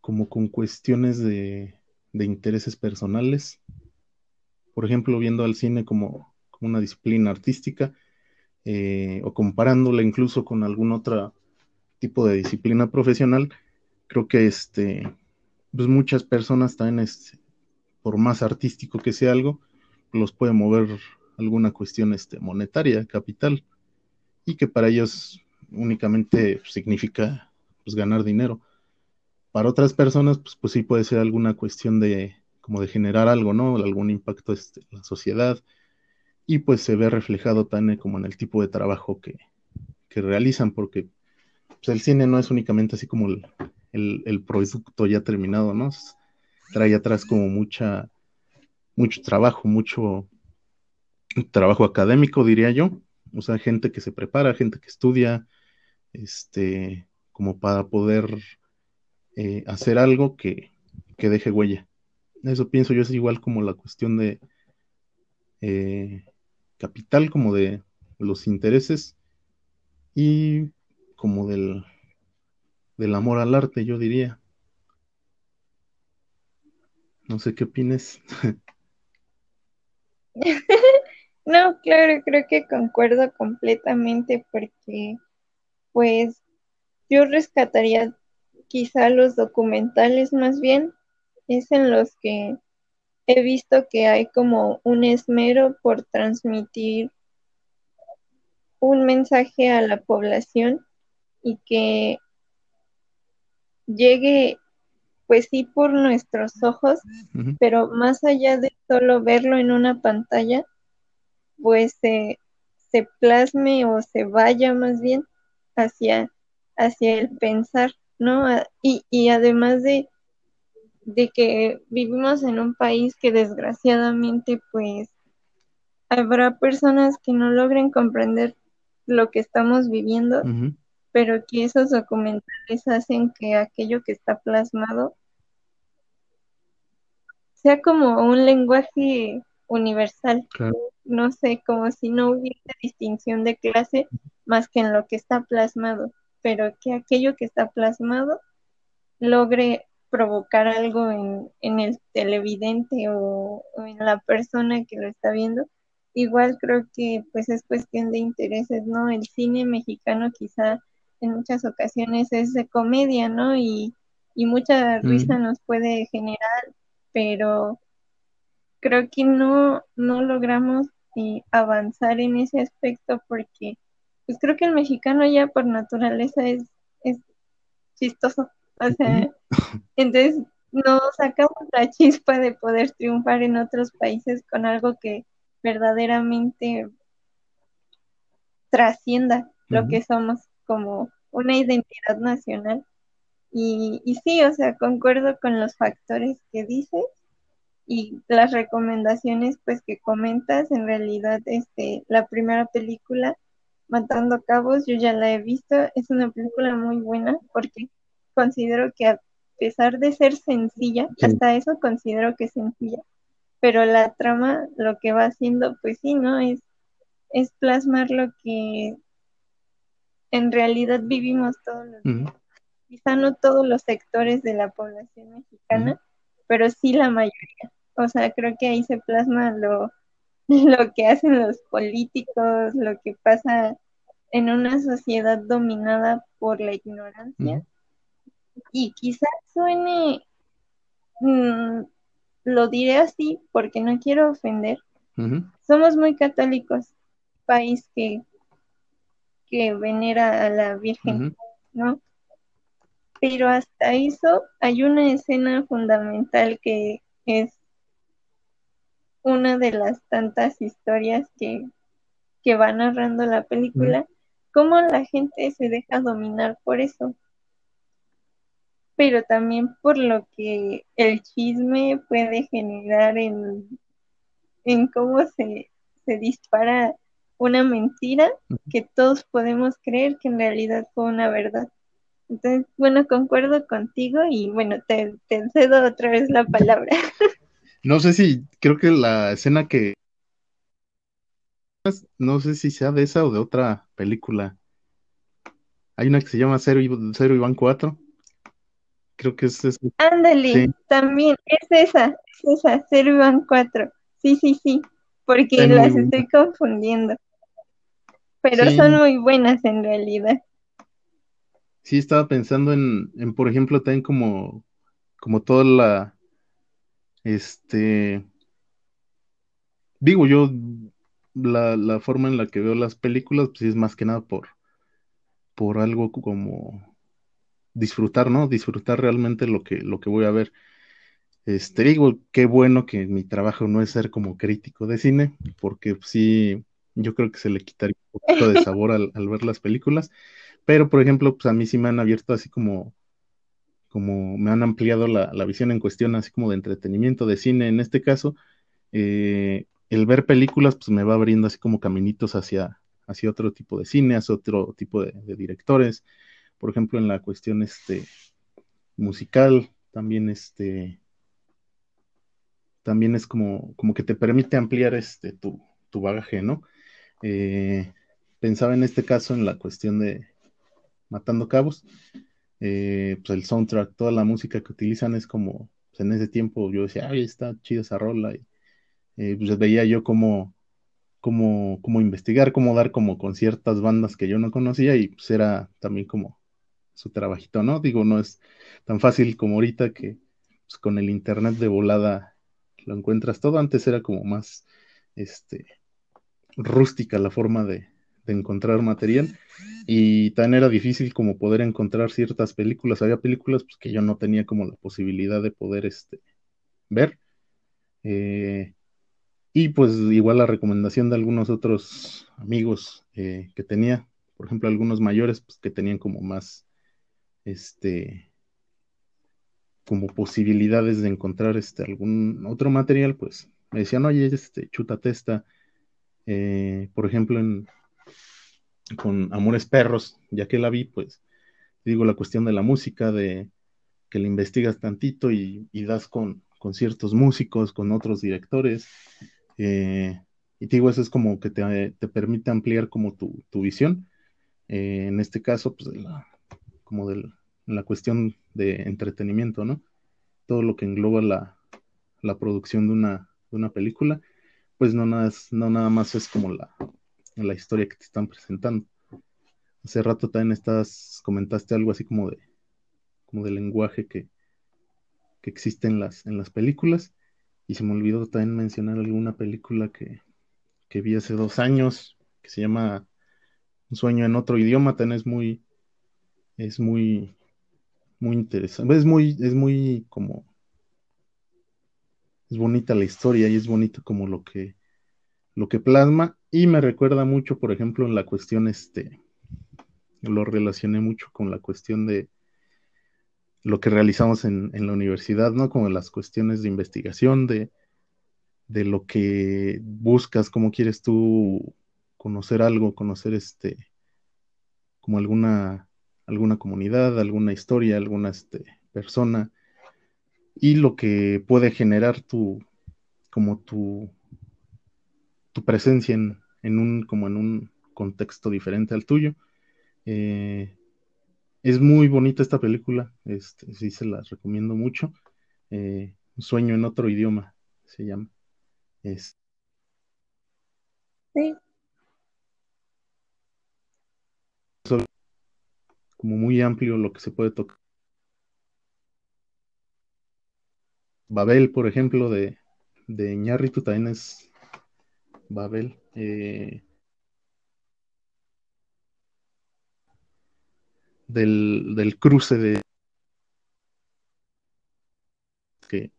[0.00, 1.74] como con cuestiones de,
[2.12, 3.60] de intereses personales.
[4.74, 7.92] Por ejemplo, viendo al cine como, una disciplina artística
[8.64, 11.34] eh, o comparándola incluso con algún otro
[11.98, 13.52] tipo de disciplina profesional,
[14.06, 15.12] creo que este,
[15.74, 17.41] pues muchas personas también, este,
[18.02, 19.60] por más artístico que sea algo,
[20.12, 20.88] los puede mover
[21.38, 23.64] alguna cuestión este, monetaria, capital,
[24.44, 27.50] y que para ellos únicamente significa
[27.84, 28.60] pues, ganar dinero.
[29.52, 33.52] Para otras personas, pues, pues sí puede ser alguna cuestión de como de generar algo,
[33.52, 33.76] ¿no?
[33.76, 35.62] Algún impacto este, en la sociedad
[36.46, 39.38] y pues se ve reflejado también como en el tipo de trabajo que,
[40.14, 41.08] realizan, porque
[41.68, 43.28] pues, el cine no es únicamente así como
[43.92, 45.90] el, producto ya terminado, ¿no?
[46.72, 48.10] Trae atrás como mucha,
[48.96, 50.28] mucho trabajo, mucho
[51.50, 53.00] trabajo académico, diría yo.
[53.34, 55.46] O sea, gente que se prepara, gente que estudia,
[56.12, 58.42] este, como para poder
[59.36, 60.70] eh, hacer algo que,
[61.18, 61.86] deje huella.
[62.42, 64.40] Eso pienso yo es igual como la cuestión de
[65.60, 66.24] eh,
[66.78, 67.80] capital, como de
[68.18, 69.16] los intereses
[70.16, 70.70] y
[71.14, 71.84] como del,
[72.96, 74.41] del amor al arte, yo diría.
[77.32, 78.20] No sé qué opines.
[81.46, 85.16] no, claro, creo que concuerdo completamente porque
[85.92, 86.42] pues
[87.08, 88.14] yo rescataría
[88.68, 90.92] quizá los documentales más bien,
[91.48, 92.58] es en los que
[93.26, 97.10] he visto que hay como un esmero por transmitir
[98.78, 100.86] un mensaje a la población
[101.42, 102.18] y que
[103.86, 104.58] llegue,
[105.32, 106.98] pues sí, por nuestros ojos,
[107.58, 110.62] pero más allá de solo verlo en una pantalla,
[111.62, 112.38] pues se,
[112.90, 115.24] se plasme o se vaya más bien
[115.74, 116.30] hacia,
[116.76, 118.44] hacia el pensar, ¿no?
[118.46, 120.10] A- Y, y además de,
[121.06, 125.08] de que vivimos en un país que desgraciadamente pues
[126.10, 128.54] habrá personas que no logren comprender
[129.06, 130.42] lo que estamos viviendo,
[131.10, 135.14] pero que esos documentales hacen que aquello que está plasmado
[137.62, 140.76] sea como un lenguaje universal, claro.
[141.04, 144.08] no sé, como si no hubiese distinción de clase
[144.46, 148.40] más que en lo que está plasmado, pero que aquello que está plasmado
[149.20, 155.30] logre provocar algo en, en el televidente o, o en la persona que lo está
[155.32, 155.66] viendo.
[156.14, 159.08] Igual creo que pues es cuestión de intereses, ¿no?
[159.10, 160.80] El cine mexicano quizá
[161.20, 163.56] en muchas ocasiones es de comedia, ¿no?
[163.56, 163.94] Y,
[164.34, 166.74] y mucha risa Ujú, nos puede generar,
[167.12, 167.80] pero
[168.80, 173.78] creo que no, no logramos eh, avanzar en ese aspecto porque
[174.26, 176.64] pues creo que el mexicano ya por naturaleza es,
[177.04, 177.18] es
[177.96, 178.50] chistoso.
[178.80, 179.30] O sea,
[179.96, 185.26] entonces no sacamos la chispa de poder triunfar en otros países con algo que
[185.62, 186.88] verdaderamente
[188.70, 192.84] trascienda lo que somos como una identidad nacional.
[193.52, 197.04] Y, y sí, o sea, concuerdo con los factores que dices
[197.86, 203.36] y las recomendaciones pues que comentas, en realidad este la primera película
[203.88, 207.90] Matando Cabos yo ya la he visto, es una película muy buena porque
[208.34, 209.20] considero que a
[209.58, 213.02] pesar de ser sencilla, sí, hasta eso considero que es sencilla,
[213.60, 216.40] pero la trama lo que va haciendo pues sí, ¿no?
[216.40, 216.60] Es,
[217.30, 218.96] es plasmar lo que
[220.30, 222.32] en realidad vivimos todos los días.
[222.92, 225.98] Quizá no todos los sectores de la población mexicana,
[226.46, 227.72] pero sí la mayoría.
[227.94, 229.90] O sea, creo que ahí se plasma lo,
[230.48, 233.78] lo que hacen los políticos, lo que pasa
[234.30, 237.62] en una sociedad dominada por la ignorancia.
[238.72, 240.22] Y quizás suene,
[241.22, 241.84] mm,
[242.44, 244.78] lo diré así porque no quiero ofender.
[245.66, 246.92] Somos muy católicos,
[247.46, 248.20] país que,
[249.46, 251.34] que venera a la Virgen,
[251.72, 251.98] ¿no?
[253.22, 257.52] Pero hasta eso hay una escena fundamental que es
[259.22, 261.64] una de las tantas historias que,
[262.42, 264.08] que va narrando la película,
[264.52, 267.14] cómo la gente se deja dominar por eso,
[268.96, 273.78] pero también por lo que el chisme puede generar en,
[274.64, 275.70] en cómo se,
[276.04, 276.96] se dispara
[277.38, 278.32] una mentira
[278.68, 281.68] que todos podemos creer que en realidad fue una verdad.
[282.32, 286.90] Entonces, bueno, concuerdo contigo y bueno, te, te cedo otra vez la palabra.
[287.84, 289.94] No sé si, creo que la escena que,
[292.16, 294.56] no sé si sea de esa o de otra película.
[295.96, 296.80] Hay una que se llama Cero,
[297.12, 297.98] Cero Iván cuatro
[299.22, 303.92] creo que es, Ándale, sí, también es esa, es esa, Zero One 4.
[304.18, 304.82] Sí, sí, sí,
[305.24, 307.14] porque es las estoy confundiendo,
[308.40, 310.42] pero son muy buenas en realidad.
[311.82, 314.64] Sí estaba pensando en, en, por ejemplo, también como,
[315.20, 316.16] como toda la,
[317.24, 318.24] este,
[320.00, 320.50] digo yo,
[321.34, 324.48] la, la forma en la que veo las películas, pues es más que nada por,
[325.54, 326.96] por algo como
[327.74, 328.48] disfrutar, ¿no?
[328.48, 330.52] Disfrutar realmente lo que, lo que voy a ver.
[331.46, 335.96] Este, digo, qué bueno que mi trabajo no es ser como crítico de cine, porque
[335.96, 336.64] pues, sí,
[336.94, 340.10] yo creo que se le quitaría un poquito de sabor al, al ver las películas,
[340.64, 342.94] pero por ejemplo, pues a mí sí me han abierto así como,
[343.88, 347.68] como me han ampliado la, la visión en cuestión así como de entretenimiento, de cine
[347.68, 348.34] en este caso,
[348.92, 353.78] eh, el ver películas pues me va abriendo así como caminitos hacia, hacia otro tipo
[353.78, 356.04] de cine, hacia otro tipo de, directores,
[356.58, 358.04] por ejemplo, en la cuestión este,
[358.96, 360.98] musical, también este
[362.82, 366.62] también es como, como que te permite ampliar este, tu, tu bagaje, ¿no?
[367.22, 367.92] Eh,
[368.40, 370.31] pensaba en este caso en la cuestión de
[371.12, 371.84] Matando Cabos,
[372.60, 376.72] eh, pues el soundtrack, toda la música que utilizan es como, pues en ese tiempo
[376.72, 378.44] yo decía, ay, está chida esa rola, y
[379.18, 380.54] eh, pues veía yo cómo,
[381.20, 385.30] cómo, cómo investigar, cómo dar como con ciertas bandas que yo no conocía y pues
[385.30, 386.40] era también como
[386.94, 387.80] su trabajito, ¿no?
[387.80, 388.40] Digo, no es
[388.84, 390.18] tan fácil como ahorita que
[390.66, 392.36] pues, con el internet de volada
[392.86, 393.58] lo encuentras todo.
[393.58, 394.64] Antes era como más
[395.14, 395.66] este,
[396.56, 397.91] rústica la forma de,
[398.26, 399.36] encontrar material
[399.86, 403.02] y también era difícil como poder encontrar ciertas películas.
[403.02, 406.20] Había películas pues, que yo no tenía como la posibilidad de poder este,
[406.88, 407.18] ver.
[408.04, 408.74] Eh,
[409.52, 415.00] y pues igual la recomendación de algunos otros amigos eh, que tenía, por ejemplo, algunos
[415.00, 416.66] mayores pues, que tenían como más,
[417.44, 418.32] este,
[419.84, 425.44] como posibilidades de encontrar este, algún otro material, pues me decían, oye, este, chútate esta,
[426.26, 427.66] eh, por ejemplo, en,
[428.96, 431.22] con Amores Perros, ya que la vi, pues
[431.84, 433.48] digo la cuestión de la música, de
[434.08, 438.86] que la investigas tantito y, das con, con, ciertos músicos, con otros directores.
[439.58, 440.20] Eh,
[440.58, 444.08] y digo, eso es como que te, te permite ampliar como tu, tu visión.
[444.68, 445.90] Eh, en este caso, pues
[446.84, 447.24] como de
[447.66, 449.82] la cuestión de entretenimiento, ¿no?
[450.46, 451.56] Todo lo que engloba la,
[452.20, 454.20] la producción de una, de una película,
[454.76, 456.74] pues no nada, no nada más es como la,
[457.36, 458.86] la historia que te están presentando.
[459.84, 462.38] Hace rato también estás, comentaste algo así como de,
[463.26, 464.28] como de lenguaje que,
[465.40, 467.12] que existe en las, en las películas.
[467.66, 470.20] Y se me olvidó también mencionar alguna película que,
[470.88, 473.06] que vi hace dos años, que se llama
[473.90, 475.62] Un sueño en otro idioma, también es muy,
[476.56, 477.34] es muy,
[478.20, 478.96] muy interesante.
[478.96, 480.44] Es muy, es muy como,
[482.50, 484.76] es bonita la historia y es bonito como lo que,
[485.54, 489.20] lo que plasma y me recuerda mucho, por ejemplo, en la cuestión, este,
[490.20, 492.28] lo relacioné mucho con la cuestión de
[493.62, 495.70] lo que realizamos en, la universidad, ¿no?
[495.70, 497.70] Como las cuestiones de investigación, de,
[498.66, 501.74] de lo que buscas, cómo quieres tú
[502.16, 503.76] conocer algo, conocer este,
[505.00, 505.88] como alguna,
[506.26, 509.50] alguna comunidad, alguna historia, alguna este, persona,
[510.54, 512.64] y lo que puede generar tu,
[513.30, 514.10] como tu,
[515.52, 519.34] tu presencia en, en un, como en un contexto diferente al tuyo.
[520.06, 520.76] Eh,
[521.62, 525.12] es muy bonita esta película, este, sí se la recomiendo mucho.
[525.70, 528.28] Eh, un sueño en otro idioma se llama.
[529.02, 529.36] Es...
[531.34, 531.54] Sí.
[536.16, 537.76] Como muy amplio lo que se puede tocar.
[541.28, 542.58] Babel, por ejemplo, de,
[543.08, 544.51] de Ñarritu también es
[545.54, 545.98] Babel.
[546.14, 546.82] Eh,
[551.28, 552.82] del, cruce de
[555.88, 556.10] que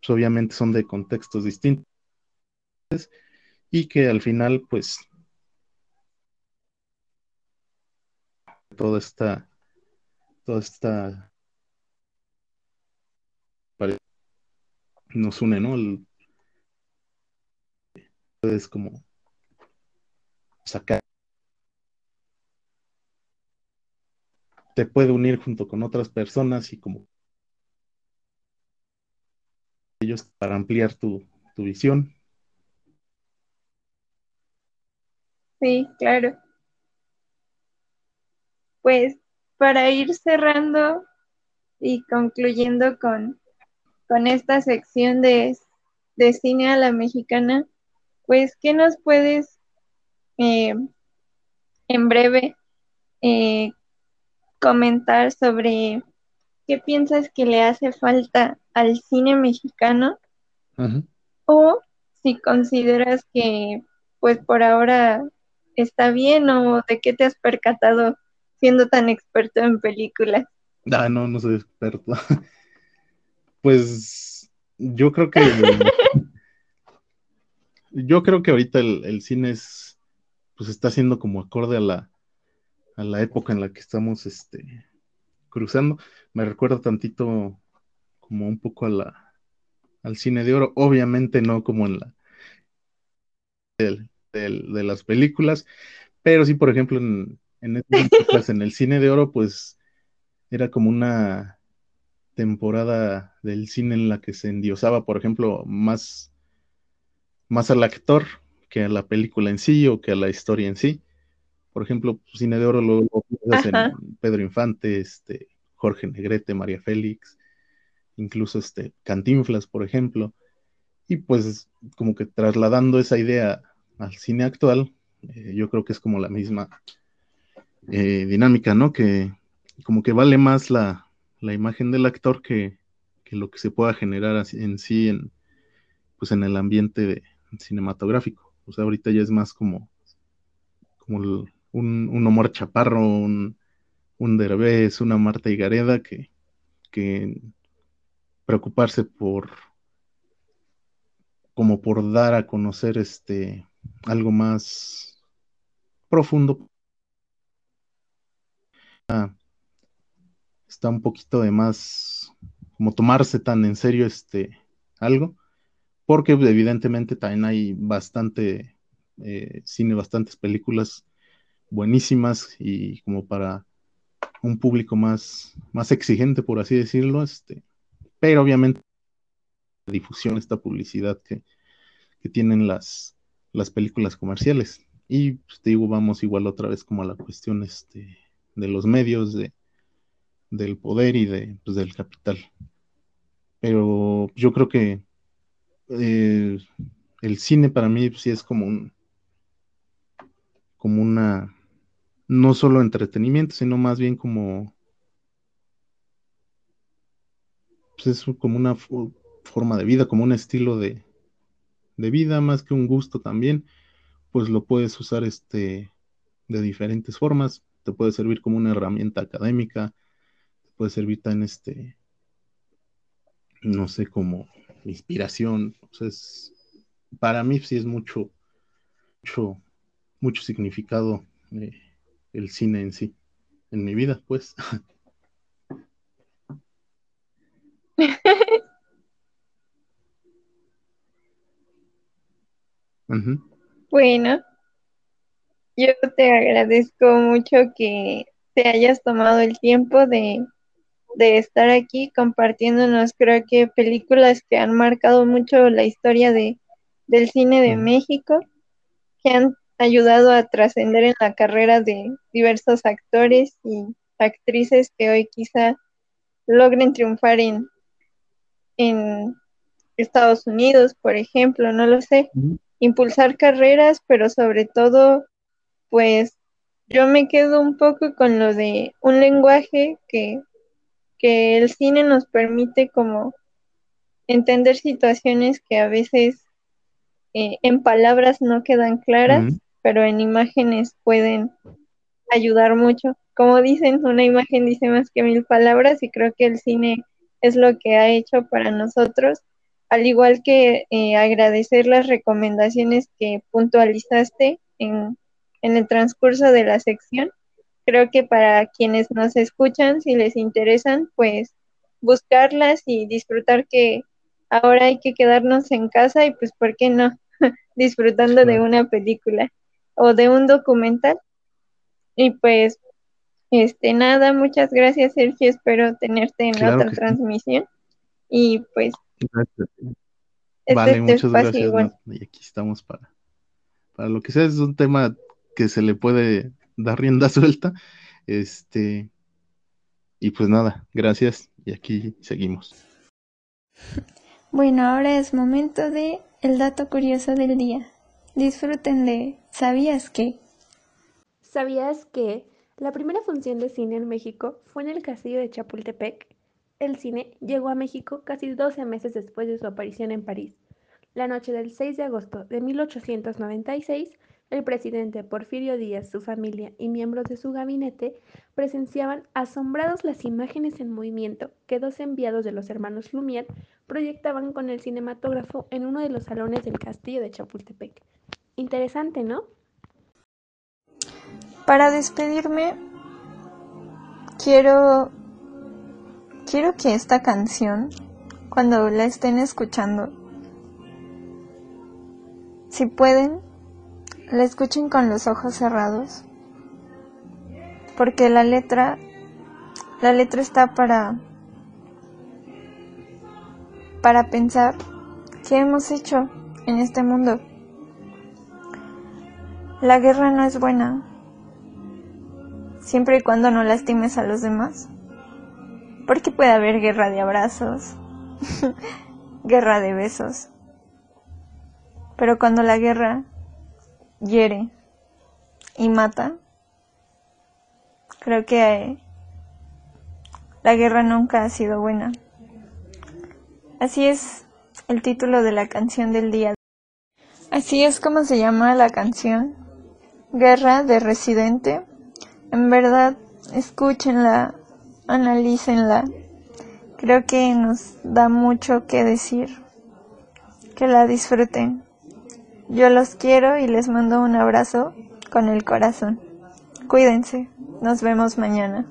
[0.00, 1.84] pues, obviamente son de contextos distintos
[3.70, 4.98] y que al final pues
[8.76, 9.48] toda esta
[10.44, 11.32] toda esta
[15.14, 15.76] nos une, ¿no?
[18.48, 19.02] Es como
[20.64, 21.00] sacar
[24.74, 27.06] te puede unir junto con otras personas y como
[30.00, 31.24] ellos para ampliar tu,
[31.56, 32.12] visión.
[35.60, 36.36] Sí, claro.
[38.82, 39.16] Pues
[39.56, 41.04] para ir cerrando
[41.80, 43.40] y concluyendo con,
[44.08, 45.56] con esta sección de,
[46.16, 47.66] de, cine a la mexicana,
[48.26, 49.58] pues, ¿qué nos puedes
[50.38, 50.74] eh,
[51.88, 52.56] en breve
[53.22, 53.70] eh,
[54.58, 56.02] comentar sobre
[56.66, 60.18] qué piensas que le hace falta al cine mexicano
[61.44, 61.80] o
[62.22, 63.82] si consideras que
[64.18, 65.22] pues por ahora
[65.76, 68.16] está bien o de qué te has percatado
[68.56, 70.44] siendo tan experto en películas.
[70.90, 72.12] Ah, no, no soy experto.
[73.60, 75.40] pues yo creo que
[77.94, 79.98] yo creo que ahorita el, el, cine es
[80.56, 82.10] pues está siendo como acorde a la
[82.96, 84.86] a la época en la que estamos este,
[85.48, 85.98] cruzando.
[86.32, 87.58] Me recuerda tantito
[88.20, 89.32] como un poco a la,
[90.02, 92.14] al cine de oro, obviamente no como en la
[93.78, 95.66] de las películas,
[96.22, 99.78] pero sí, por ejemplo, en, en, en el cine de oro, pues
[100.50, 101.58] era como una
[102.34, 106.32] temporada del cine en la que se endiosaba, por ejemplo, más,
[107.48, 108.24] más al actor
[108.68, 111.00] que a la película en sí o que a la historia en sí.
[111.72, 117.38] Por ejemplo, Cine de Oro lo, en Pedro Infante, este, Jorge Negrete, María Félix,
[118.16, 120.34] incluso este, Cantinflas, por ejemplo.
[121.06, 123.62] Y pues como que trasladando esa idea
[123.98, 124.92] al cine actual,
[125.22, 126.68] eh, yo creo que es como la misma
[127.88, 128.92] eh, dinámica, ¿no?
[128.92, 129.32] Que
[129.82, 131.06] como que vale más la,
[131.40, 132.78] imagen del actor que,
[133.30, 135.30] lo que se pueda generar en sí en,
[136.18, 137.22] pues en el ambiente
[137.58, 138.52] cinematográfico.
[138.66, 139.90] O sea, ahorita ya es más como
[140.98, 143.58] como un, un Omar Chaparro, un,
[144.18, 146.30] un Derbez, una Marta Higareda, que,
[146.90, 147.42] que
[148.46, 149.50] preocuparse por
[151.54, 153.66] como por dar a conocer este
[154.04, 155.22] algo más
[156.08, 156.68] profundo.
[159.08, 159.34] Ah,
[160.66, 162.32] está un poquito de más
[162.76, 164.58] como tomarse tan en serio este
[164.98, 165.36] algo,
[166.06, 168.76] porque evidentemente también hay bastante
[169.22, 171.04] eh, cine, bastantes películas
[171.70, 173.66] buenísimas y como para
[174.42, 177.62] un público más, más exigente, por así decirlo, este,
[178.20, 178.80] pero obviamente
[179.86, 181.42] la difusión, esta publicidad que,
[182.20, 183.16] que tienen las,
[183.52, 184.80] las películas comerciales.
[185.08, 188.18] Y pues, te digo, vamos igual otra vez como a la cuestión este,
[188.54, 189.52] de los medios, de,
[190.50, 192.38] del poder y de, pues, del capital.
[193.60, 195.02] Pero yo creo que
[195.88, 196.58] eh,
[197.22, 198.92] el cine para mí sí es como un
[200.76, 201.54] como una
[202.28, 204.74] no solo entretenimiento, sino más bien como
[207.96, 209.12] pues es como una fo-
[209.44, 211.04] forma de vida, como un estilo de,
[211.96, 213.66] de vida, más que un gusto también,
[214.32, 215.92] pues lo puedes usar este
[216.48, 219.94] de diferentes formas, te puede servir como una herramienta académica,
[220.64, 221.96] te puede servir tan este,
[223.62, 224.48] no sé, como
[224.84, 226.52] inspiración, o sea, es-
[227.20, 228.30] para mí sí es mucho,
[229.22, 229.62] mucho,
[230.20, 231.72] mucho significado eh,
[232.34, 233.14] el cine en sí,
[233.72, 234.54] en mi vida, pues.
[243.90, 244.42] Bueno,
[245.76, 248.24] yo te agradezco mucho que
[248.54, 250.44] te hayas tomado el tiempo de,
[251.16, 256.58] de estar aquí compartiéndonos, creo que películas que han marcado mucho la historia de,
[257.06, 257.82] del cine de Ujú.
[257.82, 258.40] México,
[259.22, 263.86] que han ayudado a trascender en la carrera de diversos actores y
[264.18, 265.76] actrices que hoy quizá
[266.46, 267.68] logren triunfar en,
[268.76, 269.34] en
[269.96, 272.30] Estados Unidos, por ejemplo, no lo sé
[272.80, 275.24] impulsar carreras, pero sobre todo,
[275.88, 276.36] pues
[276.86, 280.40] yo me quedo un poco con lo de un lenguaje que,
[281.24, 283.32] que el cine nos permite como
[284.26, 286.36] entender situaciones que a veces
[287.32, 291.50] eh, en palabras no quedan claras, pero en imágenes pueden
[292.30, 293.16] ayudar mucho.
[293.34, 297.02] Como dicen, una imagen dice más que mil palabras y creo que el cine
[297.40, 299.38] es lo que ha hecho para nosotros,
[299.88, 305.16] al igual que eh, agradecer las recomendaciones que puntualizaste en,
[305.62, 307.30] en el transcurso de la sección.
[307.86, 311.54] Creo que para quienes nos escuchan, si les interesan, pues
[312.00, 314.02] buscarlas y disfrutar que
[314.50, 317.18] ahora hay que quedarnos en casa y pues, ¿por qué no?
[317.76, 319.50] Disfrutando de una película
[319.94, 321.18] o de un documental.
[322.16, 322.78] Y pues,
[323.50, 325.50] este, nada, muchas gracias, Sergio.
[325.50, 326.96] Espero tenerte en Claro otra sí.
[326.96, 327.66] transmisión.
[328.28, 328.94] Y pues,
[329.32, 329.68] Gracias.
[330.66, 331.72] este Vale, muchas gracias.
[331.72, 333.10] Nat, Y aquí estamos para,
[333.94, 334.44] para lo que sea.
[334.44, 335.16] Es un tema
[335.56, 337.72] que se le puede dar rienda suelta.
[338.26, 339.10] Este,
[340.20, 341.50] y pues nada, gracias.
[341.64, 342.74] Y aquí seguimos.
[344.50, 347.86] Bueno, ahora es momento de el dato curioso del día.
[348.34, 350.38] Disfruten de ¿Sabías que?
[351.40, 352.44] ¿Sabías que
[352.76, 356.26] la primera función de cine en México fue en el castillo de Chapultepec?
[356.80, 360.54] El cine llegó a México casi 12 meses después de su aparición en París.
[361.14, 364.08] La noche del 6 de agosto de 1896,
[364.54, 368.14] el presidente Porfirio Díaz, su familia y miembros de su gabinete
[368.54, 373.46] presenciaban asombrados las imágenes en movimiento que dos enviados de los hermanos Lumière
[373.88, 378.00] proyectaban con el cinematógrafo en uno de los salones del castillo de Chapultepec.
[378.54, 379.42] Interesante, ¿no?
[381.66, 382.76] Para despedirme,
[384.42, 385.10] quiero
[386.48, 387.90] quiero que esta canción,
[388.50, 390.12] cuando la estén escuchando,
[392.68, 393.40] si pueden,
[394.30, 396.24] la escuchen con los ojos cerrados,
[397.96, 398.98] porque la letra,
[400.00, 401.18] la letra está para
[404.02, 404.74] para pensar
[405.48, 406.28] qué hemos hecho
[406.66, 407.40] en este mundo.
[409.80, 411.02] La guerra no es buena,
[412.80, 414.88] siempre y cuando no lastimes a los demás.
[416.06, 417.96] Porque puede haber guerra de abrazos,
[419.44, 420.50] guerra de besos.
[422.16, 423.24] Pero cuando la guerra
[424.20, 424.68] hiere
[425.76, 426.36] y mata,
[428.20, 428.98] creo que eh,
[430.62, 432.12] la guerra nunca ha sido buena.
[433.80, 434.46] Así es
[434.88, 436.54] el título de la canción del día.
[437.50, 439.54] Así es como se llama la canción.
[440.32, 441.82] Guerra de Residente.
[442.50, 443.16] En verdad,
[443.54, 444.54] escúchenla,
[445.06, 446.04] analícenla.
[446.96, 449.62] Creo que nos da mucho que decir.
[450.74, 451.84] Que la disfruten.
[452.74, 454.94] Yo los quiero y les mando un abrazo
[455.30, 456.18] con el corazón.
[456.88, 457.48] Cuídense.
[457.80, 458.84] Nos vemos mañana.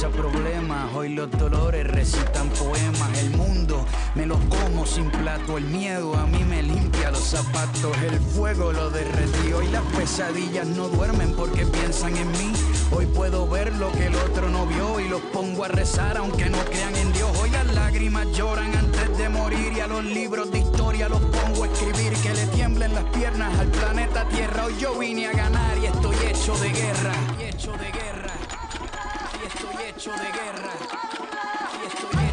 [0.00, 3.18] Causa problemas, hoy los dolores recitan poemas.
[3.18, 3.84] El mundo
[4.14, 8.72] me los como sin plato, el miedo a mí me limpia los zapatos, el fuego
[8.72, 12.52] lo derretió y las pesadillas no duermen porque piensan en mí.
[12.92, 16.48] Hoy puedo ver lo que el otro no vio y los pongo a rezar aunque
[16.48, 17.30] no crean en Dios.
[17.40, 21.64] Hoy las lágrimas lloran antes de morir y a los libros de historia los pongo
[21.64, 24.66] a escribir que le tiemblen las piernas al planeta Tierra.
[24.66, 27.14] Hoy yo vine a ganar y estoy hecho de guerra.
[29.98, 30.74] Hecho de guerra.
[31.82, 32.27] Y estoy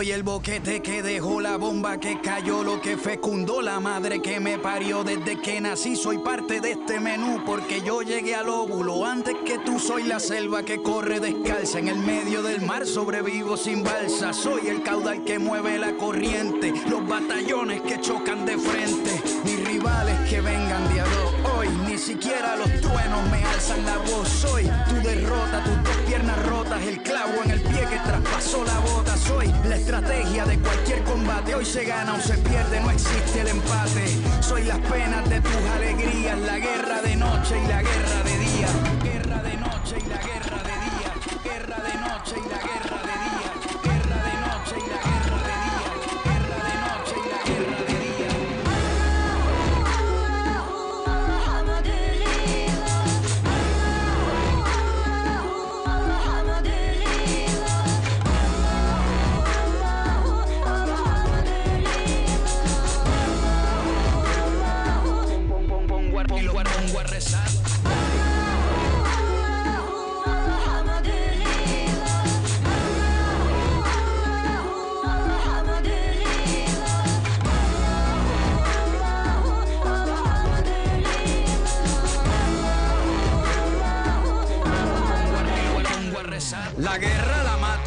[0.00, 4.40] Soy el boquete que dejó la bomba que cayó, lo que fecundó la madre que
[4.40, 5.94] me parió desde que nací.
[5.94, 9.78] Soy parte de este menú porque yo llegué al óvulo antes que tú.
[9.78, 12.86] Soy la selva que corre descalza en el medio del mar.
[12.86, 14.32] Sobrevivo sin balsa.
[14.32, 19.10] Soy el caudal que mueve la corriente, los batallones que chocan de frente.
[19.44, 21.04] Mis rivales que vengan de a
[21.58, 24.28] hoy, ni siquiera los truenos me alzan la voz.
[24.28, 28.78] Soy tu derrota, tus dos piernas rotas, el clavo en el pie que traspasó la
[28.78, 29.16] bota.
[29.18, 31.54] Soy la estrategia de cualquier combate.
[31.54, 34.06] Hoy se gana o se pierde, no existe el empate.
[34.40, 38.68] Soy las penas de tus alegrías, la guerra de noche y la guerra de día.
[39.02, 41.12] Guerra de noche y la guerra de día.
[41.42, 42.89] Guerra de noche y la guerra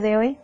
[0.00, 0.38] De hoy